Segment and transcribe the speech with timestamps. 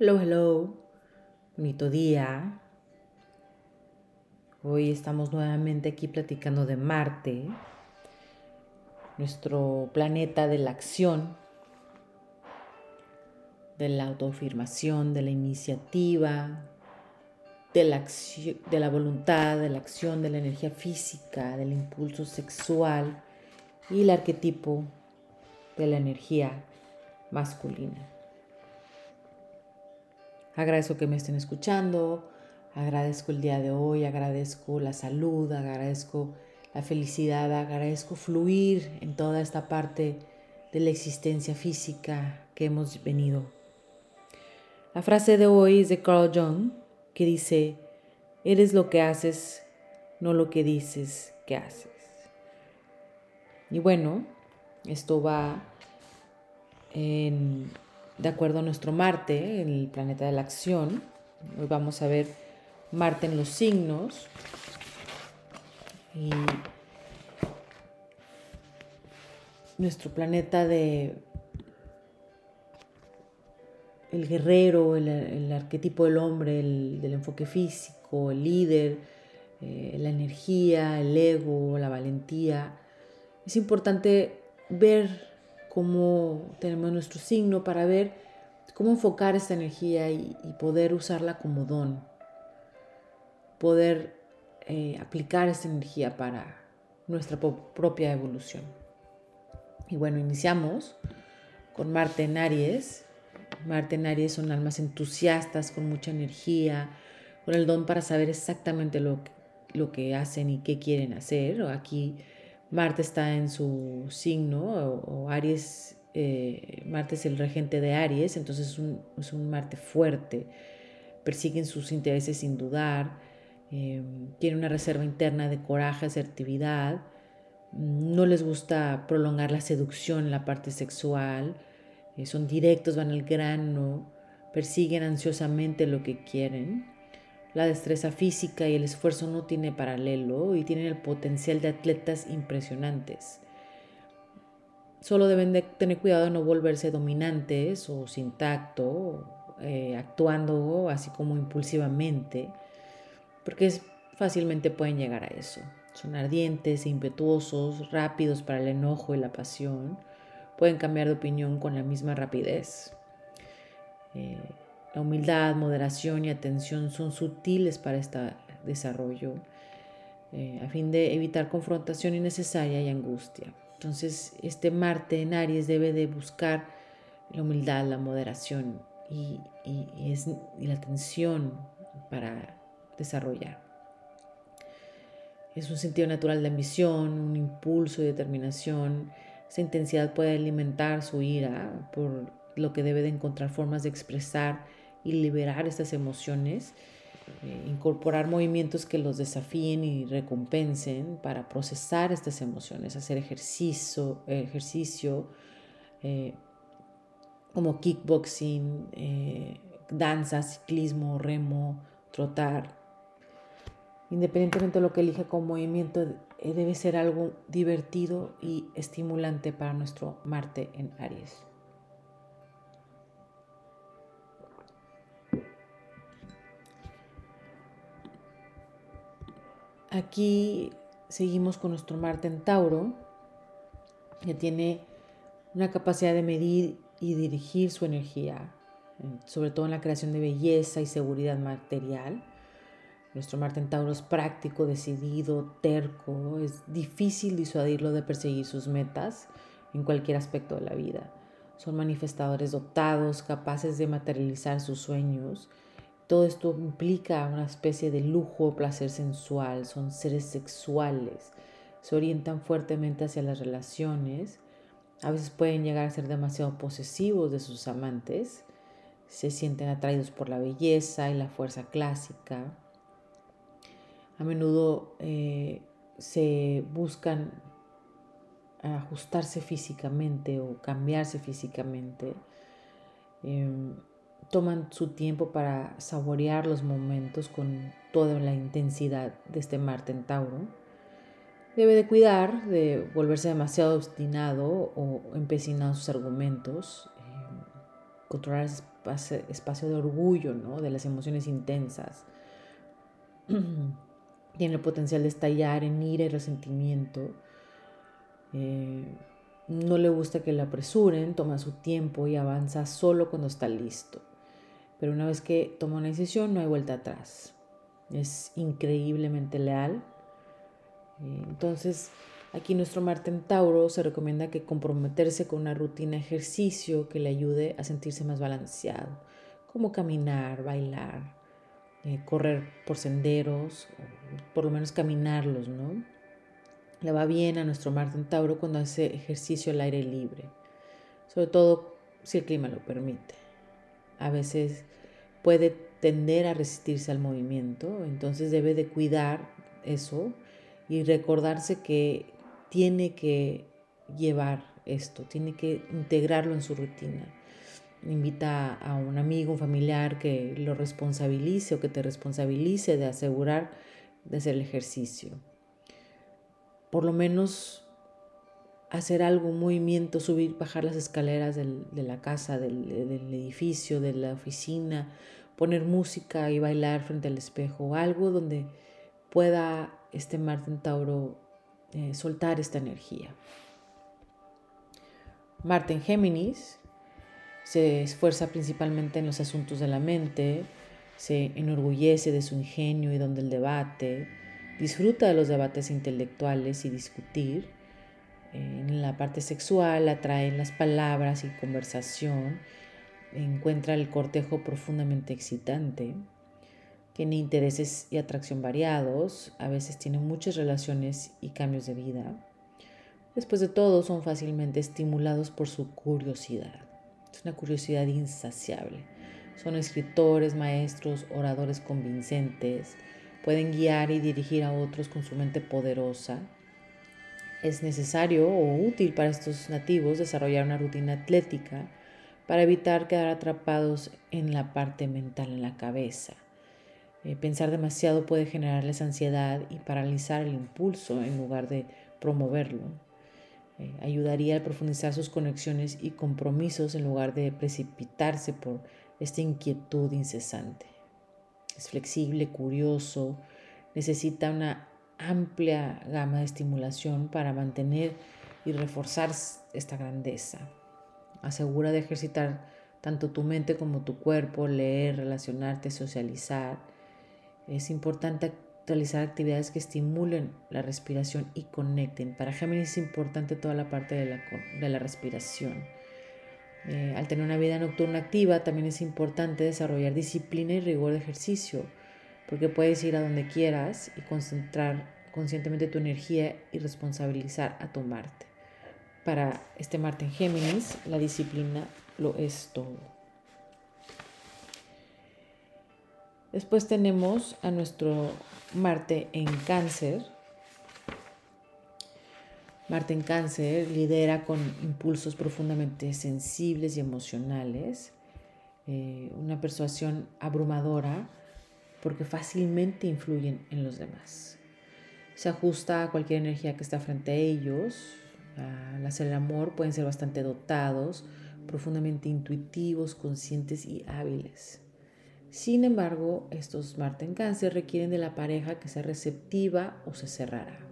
[0.00, 0.76] Hello, hello.
[1.56, 2.60] Bonito día.
[4.62, 7.48] Hoy estamos nuevamente aquí platicando de Marte,
[9.16, 11.36] nuestro planeta de la acción,
[13.76, 16.60] de la autoafirmación, de la iniciativa,
[17.74, 18.04] de la,
[18.70, 23.20] de la voluntad, de la acción, de la energía física, del impulso sexual
[23.90, 24.84] y el arquetipo
[25.76, 26.52] de la energía
[27.32, 28.17] masculina.
[30.58, 32.28] Agradezco que me estén escuchando,
[32.74, 36.34] agradezco el día de hoy, agradezco la salud, agradezco
[36.74, 40.18] la felicidad, agradezco fluir en toda esta parte
[40.72, 43.44] de la existencia física que hemos venido.
[44.94, 46.72] La frase de hoy es de Carl Jung
[47.14, 47.76] que dice,
[48.42, 49.62] eres lo que haces,
[50.18, 51.86] no lo que dices que haces.
[53.70, 54.26] Y bueno,
[54.84, 55.62] esto va
[56.92, 57.70] en
[58.18, 61.02] de acuerdo a nuestro Marte, el planeta de la acción.
[61.58, 62.26] Hoy vamos a ver
[62.90, 64.26] Marte en los signos.
[66.14, 66.30] Y
[69.78, 71.14] nuestro planeta de
[74.10, 78.98] el guerrero, el, arquetipo del hombre, el, del enfoque físico, el líder,
[79.60, 82.78] eh, la energía, el ego, la valentía.
[83.46, 85.28] Es importante ver
[85.68, 88.12] cómo tenemos nuestro signo para ver
[88.74, 92.04] cómo enfocar esta energía y, poder usarla como don,
[93.58, 94.14] poder
[94.66, 96.60] eh, aplicar esta energía para
[97.08, 98.62] nuestra propia evolución.
[99.88, 100.96] Y bueno, iniciamos
[101.74, 103.04] con Marte en Aries.
[103.66, 106.90] Marte en Aries son almas entusiastas, con mucha energía,
[107.44, 109.32] con el don para saber exactamente lo que,
[109.76, 111.62] lo que hacen y qué quieren hacer.
[111.62, 112.16] Aquí
[112.70, 118.68] Marte está en su signo, o, Aries, eh, Marte es el regente de Aries, entonces
[118.68, 120.46] es un, es un Marte fuerte,
[121.24, 123.18] persiguen sus intereses sin dudar,
[123.70, 124.02] eh,
[124.38, 127.02] tienen una reserva interna de coraje, asertividad,
[127.72, 131.56] no les gusta prolongar la seducción en la parte sexual,
[132.16, 134.12] eh, son directos, van al grano,
[134.52, 136.97] persiguen ansiosamente lo que quieren.
[137.58, 142.28] La destreza física y el esfuerzo no tiene paralelo y tienen el potencial de atletas
[142.30, 143.40] impresionantes.
[145.00, 149.24] Solo deben de tener cuidado de no volverse dominantes o sin tacto,
[149.60, 152.48] eh, actuando así como impulsivamente,
[153.44, 153.72] porque
[154.14, 155.60] fácilmente pueden llegar a eso.
[155.94, 159.98] Son ardientes e impetuosos, rápidos para el enojo y la pasión.
[160.56, 162.92] Pueden cambiar de opinión con la misma rapidez.
[164.14, 164.38] Eh,
[164.94, 168.32] la humildad, moderación y atención son sutiles para este
[168.64, 169.34] desarrollo,
[170.32, 173.52] eh, a fin de evitar confrontación innecesaria y angustia.
[173.74, 176.64] Entonces, este Marte en Aries debe de buscar
[177.30, 179.40] la humildad, la moderación y,
[180.58, 181.52] la atención
[182.10, 182.56] para
[182.96, 183.60] desarrollar.
[185.54, 189.12] Es un sentido natural de ambición, un impulso y determinación.
[189.48, 194.64] Esa intensidad puede alimentar su ira, por lo que debe de encontrar formas de expresar
[195.08, 196.74] y liberar estas emociones,
[197.42, 205.26] eh, incorporar movimientos que los desafíen y recompensen para procesar estas emociones, hacer ejercicio, ejercicio
[206.02, 206.34] eh,
[207.54, 209.60] como kickboxing, eh,
[209.90, 211.80] danza, ciclismo, remo,
[212.12, 212.76] trotar.
[214.10, 216.06] Independientemente de lo que elija como movimiento,
[216.42, 221.47] debe ser algo divertido y estimulante para nuestro Marte en Aries.
[229.90, 230.70] Aquí
[231.08, 232.92] seguimos con nuestro Marte en Tauro,
[234.20, 234.84] que tiene
[235.54, 238.54] una capacidad de medir y dirigir su energía,
[239.24, 242.22] sobre todo en la creación de belleza y seguridad material.
[243.14, 249.28] Nuestro Marte en Tauro es práctico, decidido, terco, es difícil disuadirlo de perseguir sus metas
[249.72, 251.10] en cualquier aspecto de la vida.
[251.56, 255.48] Son manifestadores dotados, capaces de materializar sus sueños
[256.08, 261.32] todo esto implica una especie de lujo o placer sensual, son seres sexuales,
[261.82, 264.40] se orientan fuertemente hacia las relaciones,
[265.02, 268.44] a veces pueden llegar a ser demasiado posesivos de sus amantes,
[269.06, 272.56] se sienten atraídos por la belleza y la fuerza clásica,
[274.18, 275.60] a menudo eh,
[275.98, 277.30] se buscan
[278.62, 282.14] ajustarse físicamente o cambiarse físicamente.
[283.22, 283.76] Em,
[284.30, 290.04] toman su tiempo para saborear los momentos con toda la intensidad de este Marte en
[290.04, 290.40] Tauro.
[291.56, 297.02] Debe de cuidar de volverse demasiado obstinado o empecinado en sus argumentos, eh,
[298.08, 300.60] controlar espacio, de orgullo, ¿no?
[300.60, 302.04] De las emociones intensas.
[304.36, 307.10] Tiene el potencial de estallar en ira y resentimiento.
[308.32, 308.84] Eh,
[309.48, 314.00] no le gusta que le apresuren, toma su tiempo y avanza solo cuando está listo.
[314.80, 317.34] Pero una vez que toma una decisión no hay vuelta atrás.
[317.92, 319.82] Es increíblemente leal.
[321.00, 321.90] Eh, entonces,
[322.32, 327.00] aquí nuestro Marte en Tauro se recomienda que comprometerse con una rutina de ejercicio que
[327.00, 328.88] le ayude a sentirse más balanceado,
[329.52, 331.16] como caminar, bailar,
[331.84, 333.68] eh, correr por senderos,
[334.34, 335.82] por lo menos caminarlos, ¿no?
[336.80, 340.24] Le va bien a nuestro Marte en Tauro cuando hace ejercicio al aire libre,
[341.08, 343.27] sobre todo si el clima lo permite.
[343.98, 344.64] A veces
[345.22, 349.30] puede tender a resistirse al movimiento, entonces debe de cuidar
[349.64, 350.12] eso
[350.68, 352.06] y recordarse que
[352.50, 353.44] tiene que
[353.96, 357.14] llevar esto, tiene que integrarlo en su rutina.
[357.86, 363.52] Invita a un amigo, un familiar que lo responsabilice o que te responsabilice de asegurar
[364.04, 365.18] de hacer el ejercicio
[366.70, 367.64] por lo menos
[368.70, 374.92] hacer algo, movimiento, subir, bajar las escaleras de la casa, del, edificio, de la oficina,
[375.36, 378.46] poner música y bailar frente al espejo, algo donde
[379.10, 381.16] pueda este Marte en Tauro
[381.72, 383.14] eh, soltar esta energía.
[385.44, 386.58] Marte en Géminis
[387.44, 390.44] se esfuerza principalmente en los asuntos de la mente,
[390.96, 394.08] se enorgullece de su ingenio y donde el debate,
[394.58, 397.57] disfruta de los debates intelectuales y discutir.
[398.32, 402.40] En la parte sexual atraen las palabras y conversación.
[403.12, 405.94] Encuentra el cortejo profundamente excitante.
[406.92, 409.32] Tiene intereses y atracción variados.
[409.38, 412.26] A veces tiene muchas relaciones y cambios de vida.
[413.14, 416.60] Después de todo, son fácilmente estimulados por su curiosidad.
[417.12, 418.84] Es una curiosidad insaciable.
[419.36, 422.76] Son escritores, maestros, oradores convincentes
[423.28, 426.18] pueden guiar y dirigir a otros con su mente poderosa.
[427.42, 431.68] Es necesario o útil para estos nativos desarrollar una rutina atlética
[432.26, 436.14] para evitar quedar atrapados en la parte mental, en la cabeza.
[437.04, 441.64] Eh, pensar demasiado puede generarles ansiedad y paralizar el impulso en lugar de
[442.00, 442.64] promoverlo.
[443.58, 448.60] Eh, ayudaría a profundizar sus conexiones y compromisos en lugar de precipitarse por
[449.00, 450.66] esta inquietud incesante
[451.58, 453.16] es flexible, curioso,
[453.74, 454.67] necesita una
[454.98, 457.96] amplia gama de estimulación para mantener
[458.44, 459.10] y reforzar
[459.52, 460.38] esta grandeza.
[461.22, 462.46] Asegura de ejercitar
[462.80, 466.58] tanto tu mente como tu cuerpo, leer, relacionarte, socializar.
[467.46, 468.32] Es importante
[468.66, 472.14] realizar actividades que estimulen la respiración y conecten.
[472.16, 475.64] Para Géminis es importante toda la parte de la, respiración.
[476.66, 480.98] Eh, al tener una vida nocturna activa, también es importante desarrollar disciplina y rigor de
[480.98, 481.64] ejercicio,
[482.28, 487.80] porque puedes ir a donde quieras y concentrar conscientemente tu energía y responsabilizar a tu
[487.80, 488.26] Marte.
[489.04, 491.66] Para este Marte en Géminis, la disciplina
[491.96, 492.76] lo es todo.
[496.32, 498.12] Después tenemos a nuestro
[498.54, 500.02] Marte en Cáncer,
[502.68, 507.92] Marte en cáncer lidera con impulsos profundamente sensibles y emocionales,
[508.66, 511.08] eh, una persuasión abrumadora
[511.82, 514.38] porque fácilmente influyen en los demás.
[515.14, 517.94] Se ajusta a cualquier energía que está frente a ellos.
[518.36, 521.04] Al hacer el amor pueden ser bastante dotados,
[521.46, 524.60] profundamente intuitivos, conscientes y hábiles.
[525.30, 530.06] Sin embargo, estos Marte en cáncer requieren de la pareja que sea receptiva o se
[530.06, 530.68] cerrará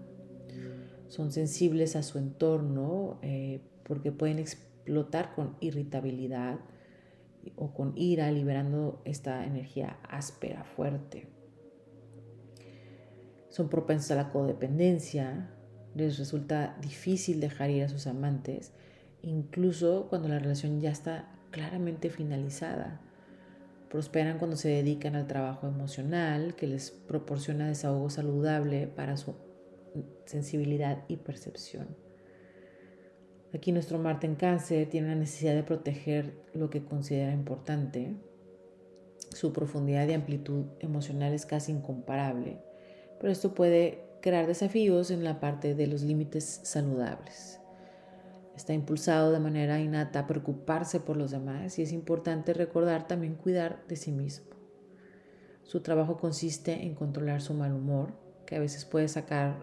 [1.08, 6.58] son sensibles a su entorno eh, porque pueden explotar con irritabilidad
[7.56, 11.28] o con ira, liberando esta energía áspera, fuerte.
[13.48, 15.50] Son propensos a la codependencia,
[15.94, 18.72] les resulta difícil dejar ir a sus amantes,
[19.22, 23.00] incluso cuando la relación ya está claramente finalizada.
[23.88, 29.34] Prosperan cuando se dedican al trabajo emocional que les proporciona desahogo saludable para su
[30.26, 32.05] sensibilidad y percepción.
[33.54, 38.16] Aquí nuestro Marte en cáncer tiene la necesidad de proteger lo que considera importante.
[39.30, 42.58] Su profundidad y amplitud emocional es casi incomparable,
[43.20, 47.60] pero esto puede crear desafíos en la parte de los límites saludables.
[48.56, 53.34] Está impulsado de manera innata a preocuparse por los demás y es importante recordar también
[53.34, 54.46] cuidar de sí mismo.
[55.62, 58.14] Su trabajo consiste en controlar su mal humor,
[58.46, 59.56] que a veces puede sacar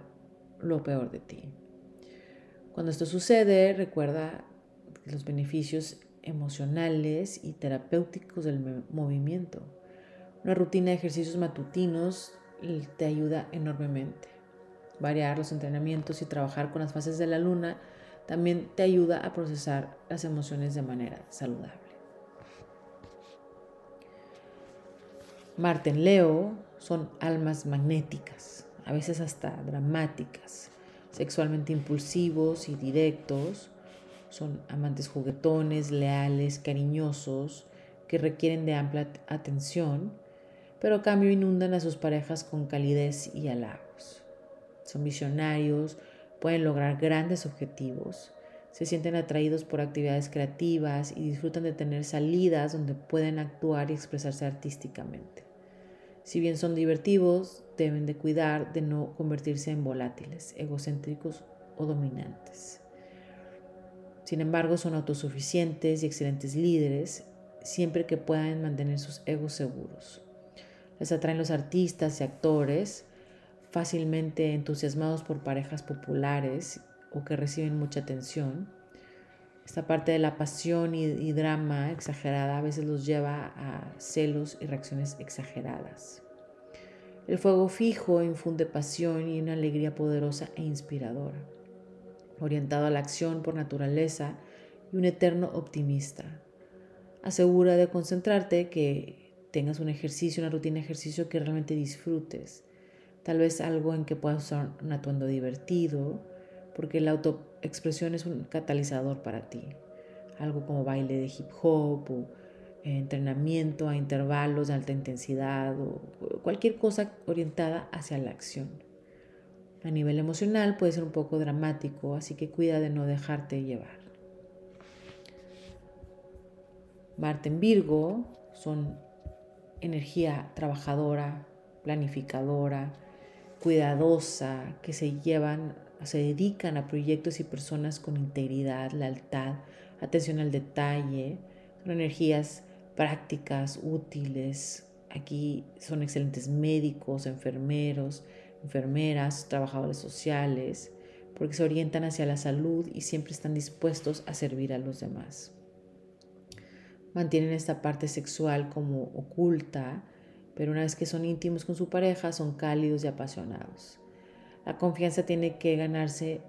[0.59, 1.53] lo peor de ti.
[2.73, 4.43] Cuando esto sucede, recuerda
[5.05, 9.61] los beneficios emocionales y terapéuticos del movimiento.
[10.43, 12.33] Una rutina de ejercicios matutinos
[12.97, 14.29] te ayuda enormemente.
[14.99, 17.77] Variar los entrenamientos y trabajar con las fases de la luna
[18.25, 21.83] también te ayuda a procesar las emociones de manera saludable.
[25.57, 30.71] Marte en Leo son almas magnéticas, a veces hasta dramáticas,
[31.13, 33.69] sexualmente impulsivos y directos.
[34.29, 37.65] Son amantes juguetones, leales, cariñosos,
[38.07, 40.11] que requieren de amplia atención,
[40.81, 44.23] pero a cambio inundan a sus parejas con calidez y halagos.
[44.83, 45.97] Son visionarios,
[46.41, 48.33] pueden lograr grandes objetivos,
[48.71, 53.93] se sienten atraídos por actividades creativas y disfrutan de tener salidas donde pueden actuar y
[53.93, 55.52] expresarse artísticamente.
[56.23, 61.43] Si bien son divertidos, deben de cuidar de no convertirse en volátiles, egocéntricos
[61.77, 62.79] o dominantes.
[64.23, 67.25] Sin embargo, son autosuficientes y excelentes líderes
[67.63, 70.21] siempre que puedan mantener sus egos seguros.
[70.99, 73.05] Les atraen los artistas y actores,
[73.71, 76.79] fácilmente entusiasmados por parejas populares
[77.11, 78.69] o que reciben mucha atención.
[79.65, 84.65] Esta parte de la pasión y, drama exagerada a veces los lleva a celos y
[84.65, 86.21] reacciones exageradas.
[87.27, 91.39] El fuego fijo infunde pasión y una alegría poderosa e inspiradora,
[92.39, 94.37] orientado a la acción por naturaleza
[94.91, 96.41] y un eterno optimista.
[97.21, 102.65] Asegura de concentrarte que tengas un ejercicio, una rutina de ejercicio que realmente disfrutes
[103.23, 106.21] tal vez algo en que puedas usar un atuendo divertido,
[106.75, 109.69] porque la autoexpresión es un catalizador para ti.
[110.39, 112.27] Algo como baile de hip hop o
[112.83, 116.01] eh, entrenamiento a intervalos de alta intensidad o
[116.41, 118.69] cualquier cosa orientada hacia la acción.
[119.83, 124.03] A nivel emocional puede ser un poco dramático, así que cuida de no dejarte llevar.
[127.17, 128.97] Marte en Virgo son
[129.81, 131.45] energía trabajadora,
[131.83, 132.93] planificadora,
[133.61, 135.75] cuidadosa, que se llevan,
[136.05, 139.55] se dedican a proyectos y personas con integridad, lealtad,
[140.01, 141.37] atención al detalle.
[141.83, 142.63] Son energías
[142.95, 144.87] prácticas, útiles.
[145.09, 148.23] Aquí son excelentes médicos, enfermeros,
[148.63, 150.91] enfermeras, trabajadores sociales,
[151.35, 155.51] porque se orientan hacia la salud y siempre están dispuestos a servir a los demás.
[157.13, 160.03] Mantienen esta parte sexual como oculta,
[160.55, 163.99] pero una vez que son íntimos con su pareja, son cálidos y apasionados.
[164.65, 166.41] La confianza tiene que ganarse,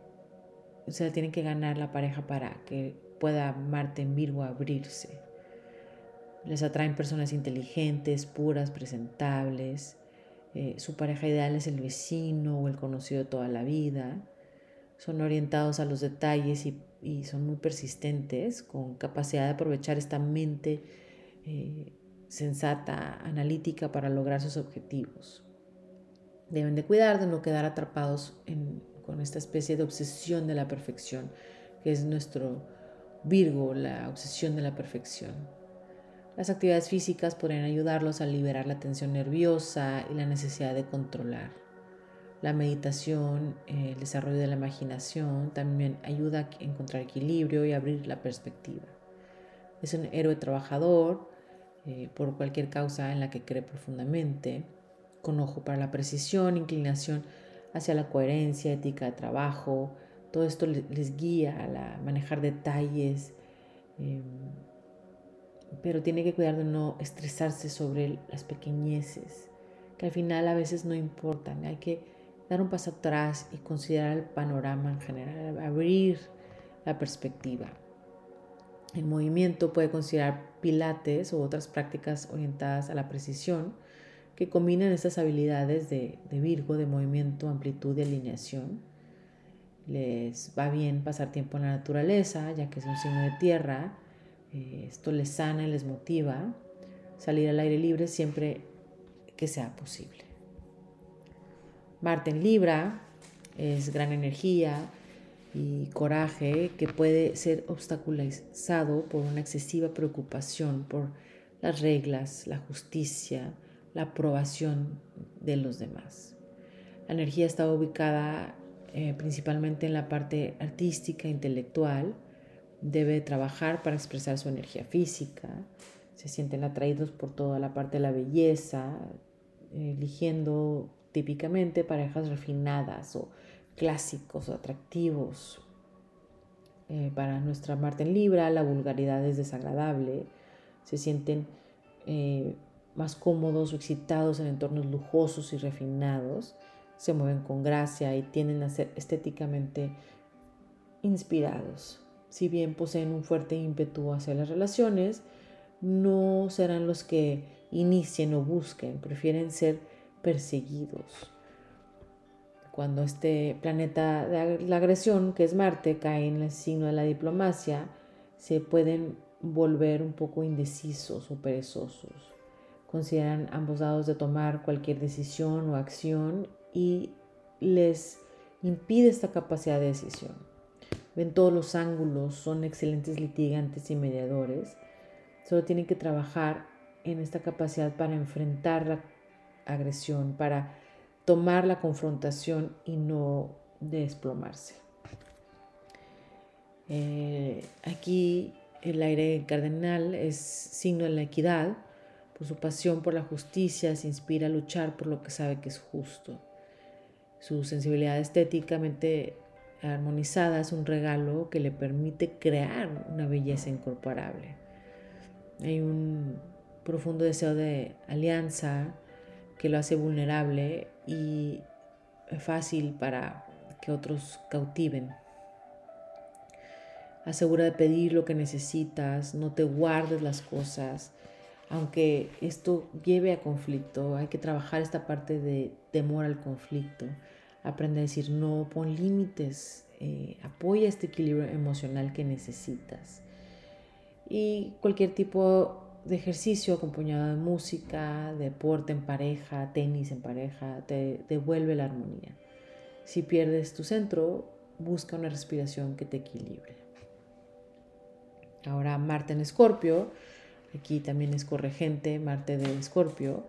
[0.86, 5.18] o sea, tiene que ganar la pareja para que pueda Marte en Virgo abrirse.
[6.44, 9.96] Les atraen personas inteligentes, puras, presentables.
[10.54, 14.22] Eh, su pareja ideal es el vecino o el conocido toda la vida.
[14.98, 20.82] Son orientados a los detalles y, son muy persistentes, con capacidad de aprovechar esta mente
[21.44, 21.92] eh,
[22.28, 25.44] sensata, analítica para lograr sus objetivos.
[26.50, 28.36] Deben de cuidar de no quedar atrapados
[29.04, 31.30] con esta especie de obsesión de la perfección,
[31.82, 32.66] que es nuestro
[33.24, 35.32] Virgo, la obsesión de la perfección.
[36.36, 41.52] Las actividades físicas podrían ayudarlos a liberar la tensión nerviosa y la necesidad de controlar.
[42.42, 48.20] La meditación, el desarrollo de la imaginación también ayuda a encontrar equilibrio y abrir la
[48.20, 48.82] perspectiva.
[49.80, 51.30] Es un héroe trabajador,
[51.86, 54.64] eh, por cualquier causa en la que cree profundamente,
[55.24, 57.24] con ojo para la precisión, inclinación
[57.72, 59.96] hacia la coherencia, ética de trabajo,
[60.30, 63.32] todo esto les guía a manejar detalles,
[63.98, 64.22] em,
[65.82, 69.48] pero tiene que cuidar de no estresarse sobre las pequeñeces,
[69.98, 72.00] que al final a veces no importan, hay que
[72.48, 76.18] dar un paso atrás y considerar el panorama en general, abrir
[76.84, 77.66] la perspectiva.
[78.94, 83.74] El movimiento puede considerar pilates u otras prácticas orientadas a la precisión
[84.36, 88.80] que combinan estas habilidades de, Virgo, de movimiento, amplitud y alineación.
[89.86, 93.96] Les va bien pasar tiempo en la naturaleza, ya que es un signo de tierra.
[94.52, 96.54] Eh, esto les sana y les motiva.
[97.18, 98.62] Salir al aire libre siempre
[99.36, 100.24] que sea posible.
[102.00, 103.02] Marte en Libra
[103.56, 104.90] es gran energía,
[105.54, 111.10] y coraje que puede ser obstaculizado por una excesiva preocupación por
[111.62, 113.54] las reglas, la justicia,
[113.94, 115.00] la aprobación
[115.40, 116.36] de los demás.
[117.08, 118.54] La energía está ubicada
[118.92, 122.14] eh, principalmente en la parte artística, intelectual.
[122.80, 125.48] Debe trabajar para expresar su energía física.
[126.16, 128.98] Se sienten atraídos por toda la parte de la belleza,
[129.72, 133.28] eligiendo típicamente parejas refinadas o
[133.76, 135.60] clásicos, atractivos.
[136.88, 140.26] eh, para nuestra Marte en Libra, la vulgaridad es desagradable,
[140.84, 141.46] se sienten
[142.06, 142.56] eh,
[142.94, 146.54] más cómodos o excitados en entornos lujosos y refinados,
[146.96, 149.90] se mueven con gracia y tienden a ser estéticamente
[151.02, 152.00] inspirados.
[152.28, 155.22] Si bien poseen un fuerte ímpetu hacia las relaciones,
[155.80, 159.80] no serán los que inicien o busquen, prefieren ser
[160.22, 161.30] perseguidos.
[162.72, 167.02] Cuando este planeta de la agresión, que es Marte, cae en el signo de la
[167.04, 167.88] diplomacia,
[168.36, 172.33] se pueden volver un poco indecisos o perezosos.
[172.94, 177.10] Consideran ambos lados de tomar cualquier decisión o acción y
[177.58, 178.20] les
[178.62, 180.36] impide esta capacidad de decisión.
[181.16, 184.76] Ven todos los ángulos, son excelentes litigantes y mediadores.
[185.42, 186.68] Solo tienen que trabajar
[187.02, 189.00] en esta capacidad para enfrentar la
[189.66, 190.78] agresión, para
[191.24, 194.76] tomar la confrontación y no desplomarse.
[196.88, 201.76] Eh, aquí el aire cardenal es signo de la equidad.
[202.46, 205.78] Su pasión por la justicia se inspira a luchar por lo que sabe que es
[205.78, 206.38] justo.
[207.40, 209.34] Su sensibilidad estéticamente
[209.82, 214.56] armonizada es un regalo que le permite crear una belleza incorporable.
[215.62, 216.38] Hay un
[216.84, 218.94] profundo deseo de alianza
[219.58, 221.60] que lo hace vulnerable y
[222.38, 223.46] fácil para
[223.80, 225.10] que otros cautiven.
[227.24, 231.12] Asegura de pedir lo que necesitas, no te guardes las cosas.
[231.70, 237.06] Aunque esto lleve a conflicto, hay que trabajar esta parte de temor al conflicto.
[237.62, 243.22] Aprende a decir no, pon límites, eh, apoya este equilibrio emocional que necesitas.
[244.28, 251.20] Y cualquier tipo de ejercicio acompañado de música, deporte en pareja, tenis en pareja, te
[251.28, 252.36] devuelve la armonía.
[253.04, 256.76] Si pierdes tu centro, busca una respiración que te equilibre.
[258.66, 260.10] Ahora Marte en Escorpio,
[260.78, 263.48] aquí también es corregente, Marte de Escorpio,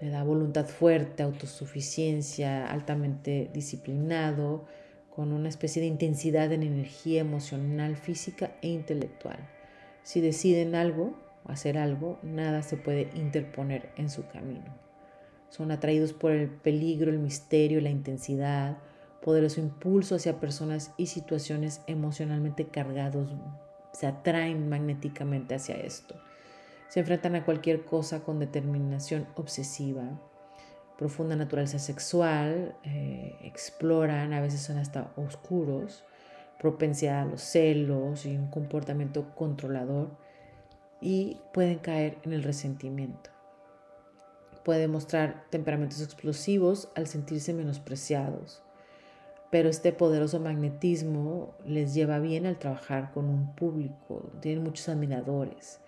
[0.00, 4.66] le da voluntad fuerte, autosuficiencia, altamente disciplinado,
[5.10, 9.38] con una especie de intensidad en energía emocional, física e intelectual.
[10.02, 14.76] Si deciden algo, o hacer algo, nada se puede interponer en su camino.
[15.48, 18.78] Son atraídos por el peligro, el misterio, la intensidad,
[19.22, 23.34] poderoso impulso hacia personas y situaciones emocionalmente cargados
[23.96, 26.16] se atraen magnéticamente hacia esto.
[26.88, 30.20] Se enfrentan a cualquier cosa con determinación obsesiva,
[30.96, 36.04] profunda naturaleza sexual, eh, exploran, a veces son hasta oscuros,
[36.58, 40.16] propensidad a los celos y un comportamiento controlador
[41.00, 43.30] y pueden caer en el resentimiento.
[44.64, 48.62] Pueden mostrar temperamentos explosivos al sentirse menospreciados,
[49.50, 55.80] pero este poderoso magnetismo les lleva bien al trabajar con un público, tienen muchos admiradores.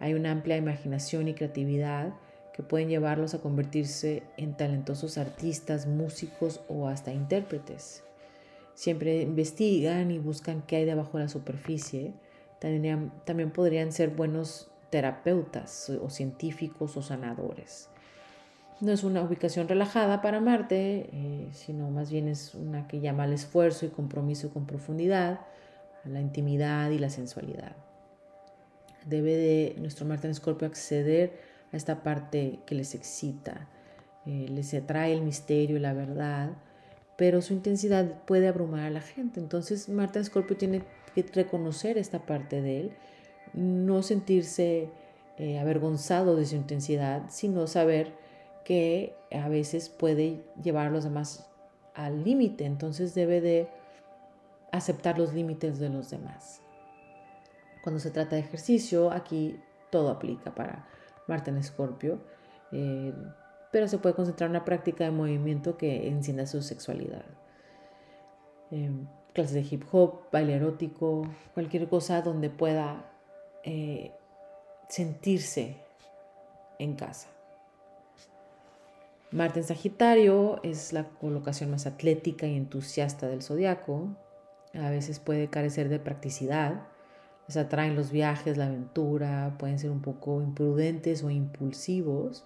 [0.00, 2.14] Hay una amplia imaginación y creatividad
[2.52, 8.02] que pueden llevarlos a convertirse en talentosos artistas, músicos o hasta intérpretes.
[8.74, 12.14] Siempre investigan y buscan qué hay debajo de la superficie.
[12.58, 17.88] También, también podrían ser buenos terapeutas o científicos o sanadores.
[18.80, 23.24] No es una ubicación relajada para Marte, eh, sino más bien es una que llama
[23.24, 25.40] al esfuerzo y compromiso con profundidad,
[26.04, 27.76] a la intimidad y la sensualidad.
[29.06, 31.32] Debe de nuestro Marte en Escorpio acceder
[31.72, 33.68] a esta parte que les excita,
[34.26, 36.50] eh, les atrae el misterio y la verdad,
[37.16, 39.40] pero su intensidad puede abrumar a la gente.
[39.40, 40.82] Entonces Marte en Escorpio tiene
[41.14, 42.92] que reconocer esta parte de él,
[43.52, 44.90] no sentirse
[45.38, 48.12] eh, avergonzado de su intensidad, sino saber
[48.64, 51.46] que a veces puede llevar a los demás
[51.94, 53.68] al límite, entonces debe de
[54.72, 56.60] aceptar los límites de los demás.
[57.82, 59.58] Cuando se trata de ejercicio, aquí
[59.90, 60.86] todo aplica para
[61.26, 62.20] Marte en Escorpio,
[62.72, 63.12] eh,
[63.72, 67.24] pero se puede concentrar en una práctica de movimiento que encienda su sexualidad.
[68.70, 68.90] Eh,
[69.32, 71.22] clases de hip hop, baile erótico,
[71.54, 73.10] cualquier cosa donde pueda
[73.64, 74.12] eh,
[74.88, 75.76] sentirse
[76.78, 77.28] en casa.
[79.30, 84.08] Marte en Sagitario es la colocación más atlética y entusiasta del zodiaco.
[84.74, 86.88] A veces puede carecer de practicidad.
[87.50, 92.44] Les atraen los viajes, la aventura, pueden ser un poco imprudentes o impulsivos,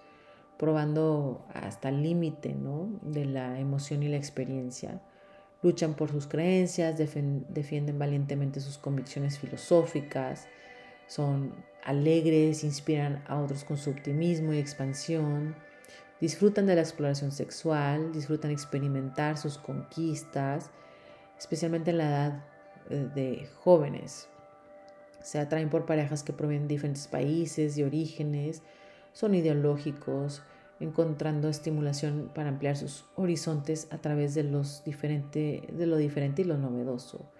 [0.57, 2.89] probando hasta el límite ¿no?
[3.03, 5.03] de la emoción y la experiencia.
[5.61, 10.47] Luchan por sus creencias, defienden valientemente sus convicciones filosóficas,
[11.05, 15.55] son alegres, inspiran a otros con su optimismo y expansión
[16.19, 20.71] disfrutan de la exploración sexual, disfrutan experimentar sus conquistas,
[21.37, 22.45] especialmente en la edad
[22.89, 24.29] eh, de jóvenes.
[25.25, 28.61] Se atraen por parejas que provienen de diferentes países y orígenes,
[29.11, 30.43] son ideológicos,
[30.79, 34.61] encontrando estimulación para ampliar sus horizontes a través de, lo
[35.97, 37.31] diferente y lo novedoso.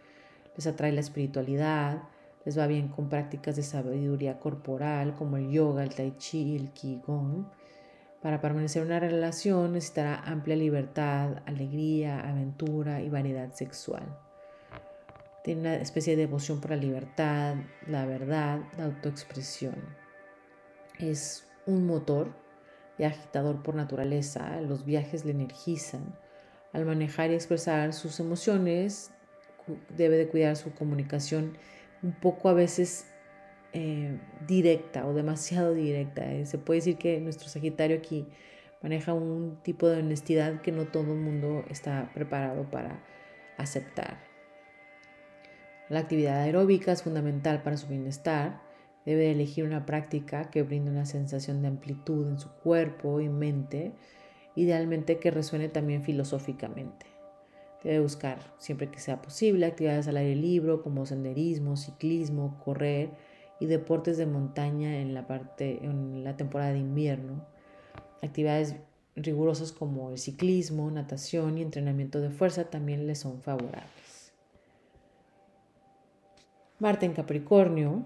[0.56, 2.02] Les atrae la espiritualidad,
[2.44, 6.56] les va bien con prácticas de sabiduría corporal como el yoga, el tai chi y
[6.56, 7.46] el qigong.
[8.20, 14.25] Para permanecer en una relación necesitará amplia libertad, alegría, aventura y variedad sexual.
[15.46, 17.54] Tiene una especie de devoción por la libertad,
[17.86, 19.76] la verdad, la autoexpresión.
[20.98, 22.34] Es un motor
[22.98, 24.60] y agitador por naturaleza.
[24.62, 26.18] Los viajes le energizan.
[26.74, 29.12] Al manejar y expresar sus emociones,
[29.96, 31.60] debe de cuidar su comunicación
[32.02, 33.06] un poco a veces
[33.74, 36.26] eh, directa o demasiado directa.
[36.26, 38.26] Eh, se puede decir que nuestro Sagitario aquí
[38.82, 43.00] maneja un tipo de honestidad que no todo el mundo está preparado para
[43.60, 44.35] aceptar.
[45.88, 48.62] La actividad aeróbica es fundamental para su bienestar.
[49.06, 53.94] Debe elegir una práctica que brinde una sensación de amplitud en su cuerpo y mente,
[54.56, 57.06] idealmente que resuene también filosóficamente.
[57.84, 63.12] Debe buscar, siempre que sea posible, actividades al aire libre como senderismo, ciclismo, correr
[63.60, 67.46] y deportes de montaña en la, parte, en la temporada de invierno.
[68.24, 68.76] Actividades
[69.16, 74.05] rigurosas como el ciclismo, natación y entrenamiento de fuerza también le son favorables.
[76.78, 78.06] Marte en Capricornio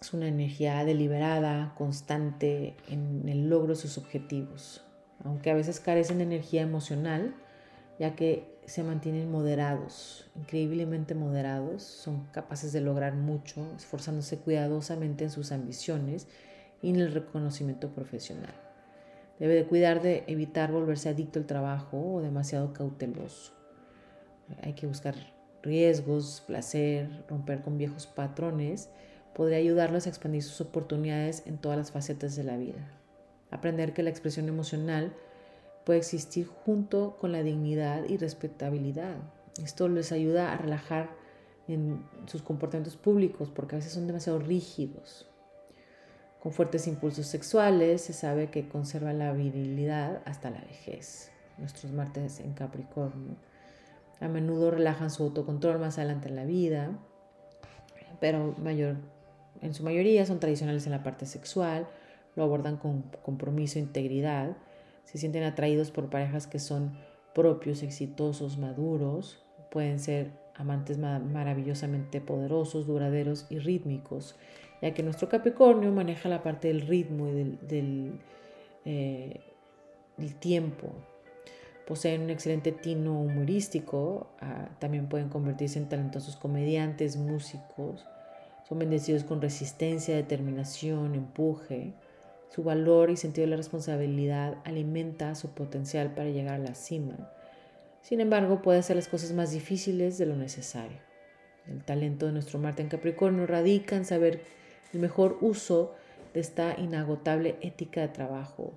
[0.00, 4.84] es una energía deliberada, constante en el logro de sus objetivos,
[5.24, 7.34] aunque a veces carecen de energía emocional,
[7.98, 15.30] ya que se mantienen moderados, increíblemente moderados, son capaces de lograr mucho, esforzándose cuidadosamente en
[15.30, 16.28] sus ambiciones
[16.82, 18.54] y en el reconocimiento profesional.
[19.40, 23.54] Debe de cuidar de evitar volverse adicto al trabajo o demasiado cauteloso.
[24.62, 25.16] Hay que buscar
[25.66, 28.88] riesgos, placer, romper con viejos patrones,
[29.34, 32.88] podría ayudarlos a expandir sus oportunidades en todas las facetas de la vida.
[33.50, 35.12] Aprender que la expresión emocional
[35.84, 39.16] puede existir junto con la dignidad y respetabilidad.
[39.62, 41.10] Esto les ayuda a relajar
[41.68, 45.28] en sus comportamientos públicos porque a veces son demasiado rígidos.
[46.42, 51.30] Con fuertes impulsos sexuales se sabe que conserva la virilidad hasta la vejez.
[51.58, 53.36] Nuestros martes en Capricornio
[54.20, 56.98] a menudo relajan su autocontrol más adelante en la vida,
[58.20, 58.96] pero mayor,
[59.60, 61.86] en su mayoría son tradicionales en la parte sexual,
[62.34, 64.56] lo abordan con compromiso e integridad
[65.06, 66.98] se sienten atraídos por parejas que son
[67.34, 74.36] propios, exitosos, maduros, pueden ser amantes maravillosamente poderosos, duraderos y rítmicos,
[74.82, 78.20] ya que nuestro Capricornio maneja la parte del ritmo y del,
[78.84, 79.40] eh,
[80.40, 80.92] tiempo.
[81.86, 88.04] Poseen un excelente tino humorístico, ah, también pueden convertirse en talentosos comediantes, músicos,
[88.68, 91.92] son bendecidos con resistencia, determinación, empuje.
[92.48, 97.30] Su valor y sentido de la responsabilidad alimenta su potencial para llegar a la cima.
[98.02, 100.98] Sin embargo, puede hacer las cosas más difíciles de lo necesario.
[101.68, 104.42] El talento de nuestro Marte en Capricornio radica en saber
[104.92, 105.94] el mejor uso
[106.34, 108.72] de esta inagotable ética de trabajo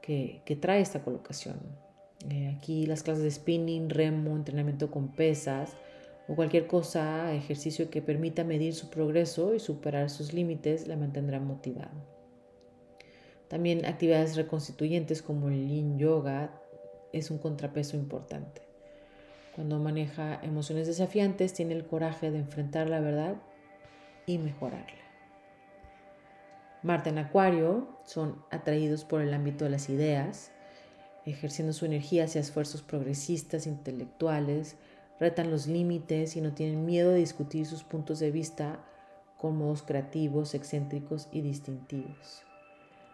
[0.00, 1.58] que, trae esta colocación.
[2.28, 5.76] Eh, aquí las clases de spinning, remo, entrenamiento con pesas
[6.26, 11.40] o cualquier cosa, ejercicio que permita medir su progreso y superar sus límites, la mantendrá
[11.40, 12.18] motivado.
[13.48, 16.60] También actividades reconstituyentes como el yin yoga
[17.12, 18.62] es un contrapeso importante.
[19.54, 23.36] Cuando maneja emociones desafiantes, tiene el coraje de enfrentar la verdad
[24.26, 25.02] y mejorarla.
[26.82, 30.52] Marte en Acuario son atraídos por el ámbito de las ideas,
[31.30, 34.76] ejerciendo su energía hacia esfuerzos progresistas, intelectuales,
[35.20, 38.84] retan los límites y no tienen miedo de discutir sus puntos de vista
[39.36, 42.42] con modos creativos, excéntricos y distintivos.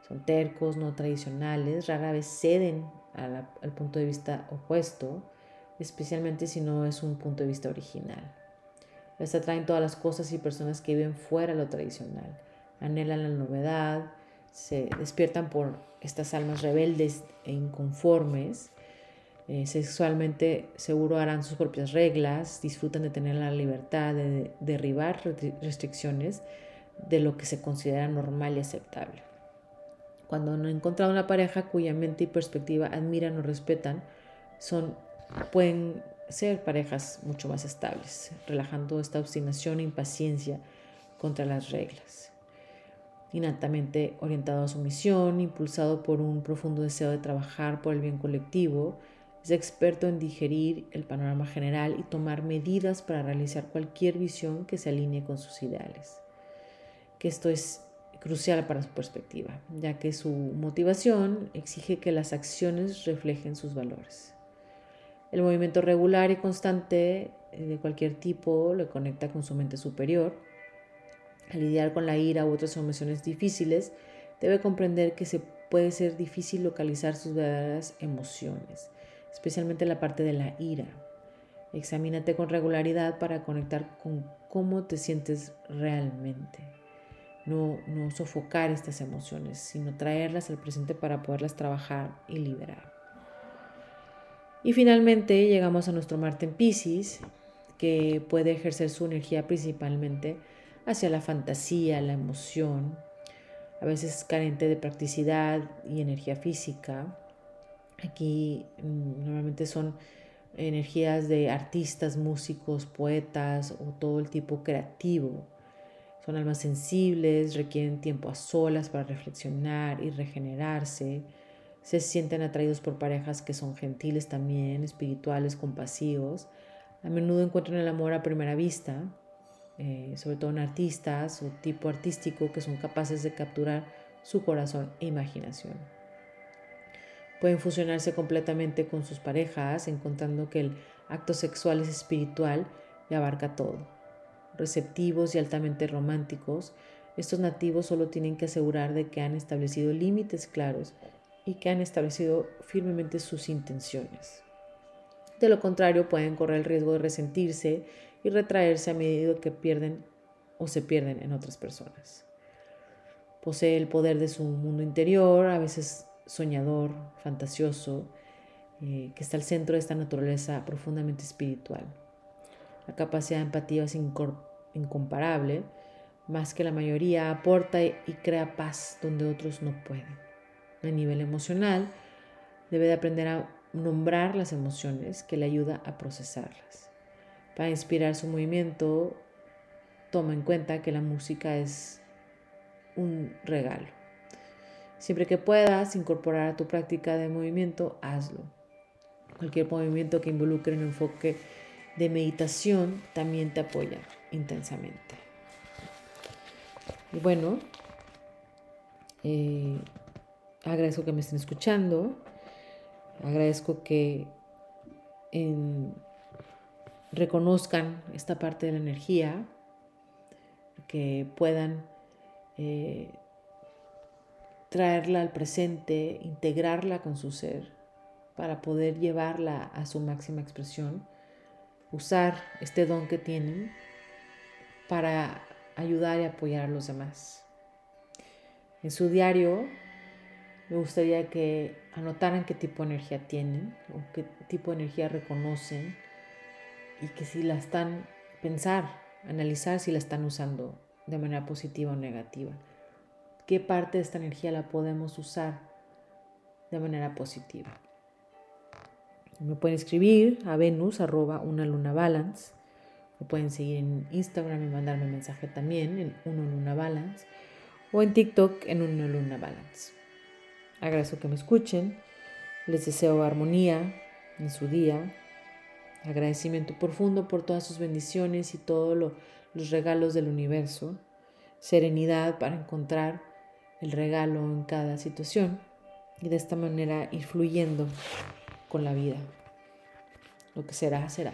[0.07, 5.22] Son tercos, no tradicionales, rara vez ceden al punto de vista opuesto,
[5.79, 8.35] especialmente si no es un punto de vista original.
[9.18, 12.38] Les atraen todas las cosas y personas que viven fuera de lo tradicional,
[12.81, 14.12] anhelan la novedad,
[14.55, 18.71] se despiertan por estas almas rebeldes e inconformes,
[19.49, 25.21] eh, sexualmente seguro harán sus propias reglas, disfrutan de tener la libertad de derribar
[25.61, 26.40] restricciones
[27.09, 29.23] de lo que se considera normal y aceptable.
[30.29, 34.05] Cuando no he encontrado una pareja cuya mente y perspectiva admiran o respetan,
[34.61, 34.97] son,
[35.51, 40.61] pueden ser parejas mucho más estables, relajando esta obstinación e impaciencia
[41.19, 42.34] contra las reglas.
[43.35, 48.16] Innatamente orientado a su misión, impulsado por un profundo deseo de trabajar por el bien
[48.18, 48.99] colectivo,
[49.42, 54.79] Es experto en digerir el panorama general y tomar medidas para realizar cualquier visión que
[54.79, 56.18] se alinee con sus ideales.
[57.18, 57.83] Que esto es
[58.20, 64.33] crucial para su perspectiva, ya que su motivación exige que las acciones reflejen sus valores.
[65.31, 70.37] El movimiento regular y constante eh, de cualquier tipo le conecta con su mente superior.
[71.55, 73.93] Al lidiar con la ira u otras emociones difíciles,
[74.40, 75.40] debe comprender que se
[75.71, 78.90] puede ser difícil localizar sus verdaderas emociones,
[79.33, 80.87] especialmente la parte de la ira.
[81.73, 86.59] Examínate con regularidad para conectar con cómo te sientes realmente.
[87.47, 92.93] No, no sofocar estas emociones, sino traerlas al presente para poderlas trabajar y liberar.
[94.64, 97.21] Y finalmente llegamos a nuestro Marte en Pisces,
[97.79, 100.37] que puede ejercer su energía principalmente
[100.87, 102.97] hacia la fantasía, la emoción,
[103.81, 107.18] a veces carente de practicidad y energía física.
[108.03, 109.97] Aquí mm, normalmente son
[110.57, 115.47] energías de artistas, músicos, poetas o todo el tipo creativo.
[116.25, 121.23] Son almas sensibles, requieren tiempo a solas para reflexionar y regenerarse.
[121.83, 126.49] Se sienten atraídos por parejas que son gentiles también, espirituales, compasivos.
[127.03, 129.03] A menudo encuentran el amor a primera vista,
[129.79, 133.85] eh, sobre todo en artistas o tipo artístico que son capaces de capturar
[134.23, 135.75] su corazón e imaginación.
[137.41, 140.77] Pueden fusionarse completamente con sus parejas, encontrando que el
[141.09, 142.67] acto sexual es espiritual
[143.11, 143.87] y abarca todo.
[144.57, 146.73] Receptivos y altamente románticos,
[147.17, 150.95] estos nativos solo tienen que asegurar de que han establecido límites claros
[151.45, 154.43] y que han establecido firmemente sus intenciones.
[155.41, 157.85] De lo contrario, pueden correr el riesgo de resentirse
[158.25, 160.05] y retraerse a medida que pierden
[160.59, 162.27] o se pierden en otras personas.
[163.41, 166.91] Posee el poder de su mundo interior, a veces soñador,
[167.23, 168.09] fantasioso,
[168.81, 171.85] eh, que está al centro de esta naturaleza profundamente espiritual.
[172.89, 175.63] La capacidad de empatía es incomparable,
[176.27, 180.25] más que la mayoría aporta y crea paz donde otros no pueden
[180.89, 181.93] a nivel emocional,
[182.71, 186.84] debe de aprender a nombrar las emociones que le ayuda a procesarlas.
[187.57, 189.17] Para inspirar su movimiento,
[190.11, 192.01] toma en cuenta que la música es
[192.97, 193.87] un regalo.
[194.99, 198.40] Siempre que puedas incorporar a tu práctica de movimiento, hazlo.
[199.38, 201.37] Cualquier movimiento que involucre un enfoque
[201.97, 203.99] de meditación también te apoya
[204.31, 205.17] intensamente.
[207.12, 207.59] Y bueno,
[209.23, 209.79] eh,
[210.64, 212.17] Agradezco que me estén escuchando.
[213.23, 214.27] Agradezco que
[217.14, 219.46] reconozcan esta parte de la energía,
[220.88, 221.87] que puedan
[222.59, 223.11] eh,
[224.68, 227.72] traerla al presente, integrarla con su ser
[228.37, 231.07] para poder llevarla a su máxima expresión,
[231.92, 233.70] usar este don que tienen
[234.88, 235.42] para
[235.77, 237.44] ayudar y apoyar a los demás.
[238.83, 239.68] En su diario
[240.68, 245.96] me gustaría que anotaran qué tipo de energía tienen o qué tipo de energía reconocen
[247.00, 248.07] y que si la están,
[248.42, 252.52] pensar, analizar si la están usando de manera positiva o negativa.
[253.46, 255.61] ¿Qué parte de esta energía la podemos usar
[256.70, 257.68] de manera positiva?
[259.40, 262.54] Me pueden escribir a venus arroba una luna balance.
[263.20, 267.26] Me pueden seguir en Instagram y mandarme mensaje también en una luna balance
[267.92, 269.92] o en TikTok en una luna balance.
[270.80, 271.98] Agradezco que me escuchen.
[272.66, 273.94] Les deseo armonía
[274.38, 275.14] en su día.
[276.05, 278.97] Agradecimiento profundo por todas sus bendiciones y todos
[279.55, 280.97] los regalos del universo.
[281.61, 283.23] Serenidad para encontrar
[283.81, 285.59] el regalo en cada situación
[286.21, 287.87] y de esta manera ir fluyendo
[288.69, 289.17] con la vida.
[290.55, 291.33] Lo que será, será.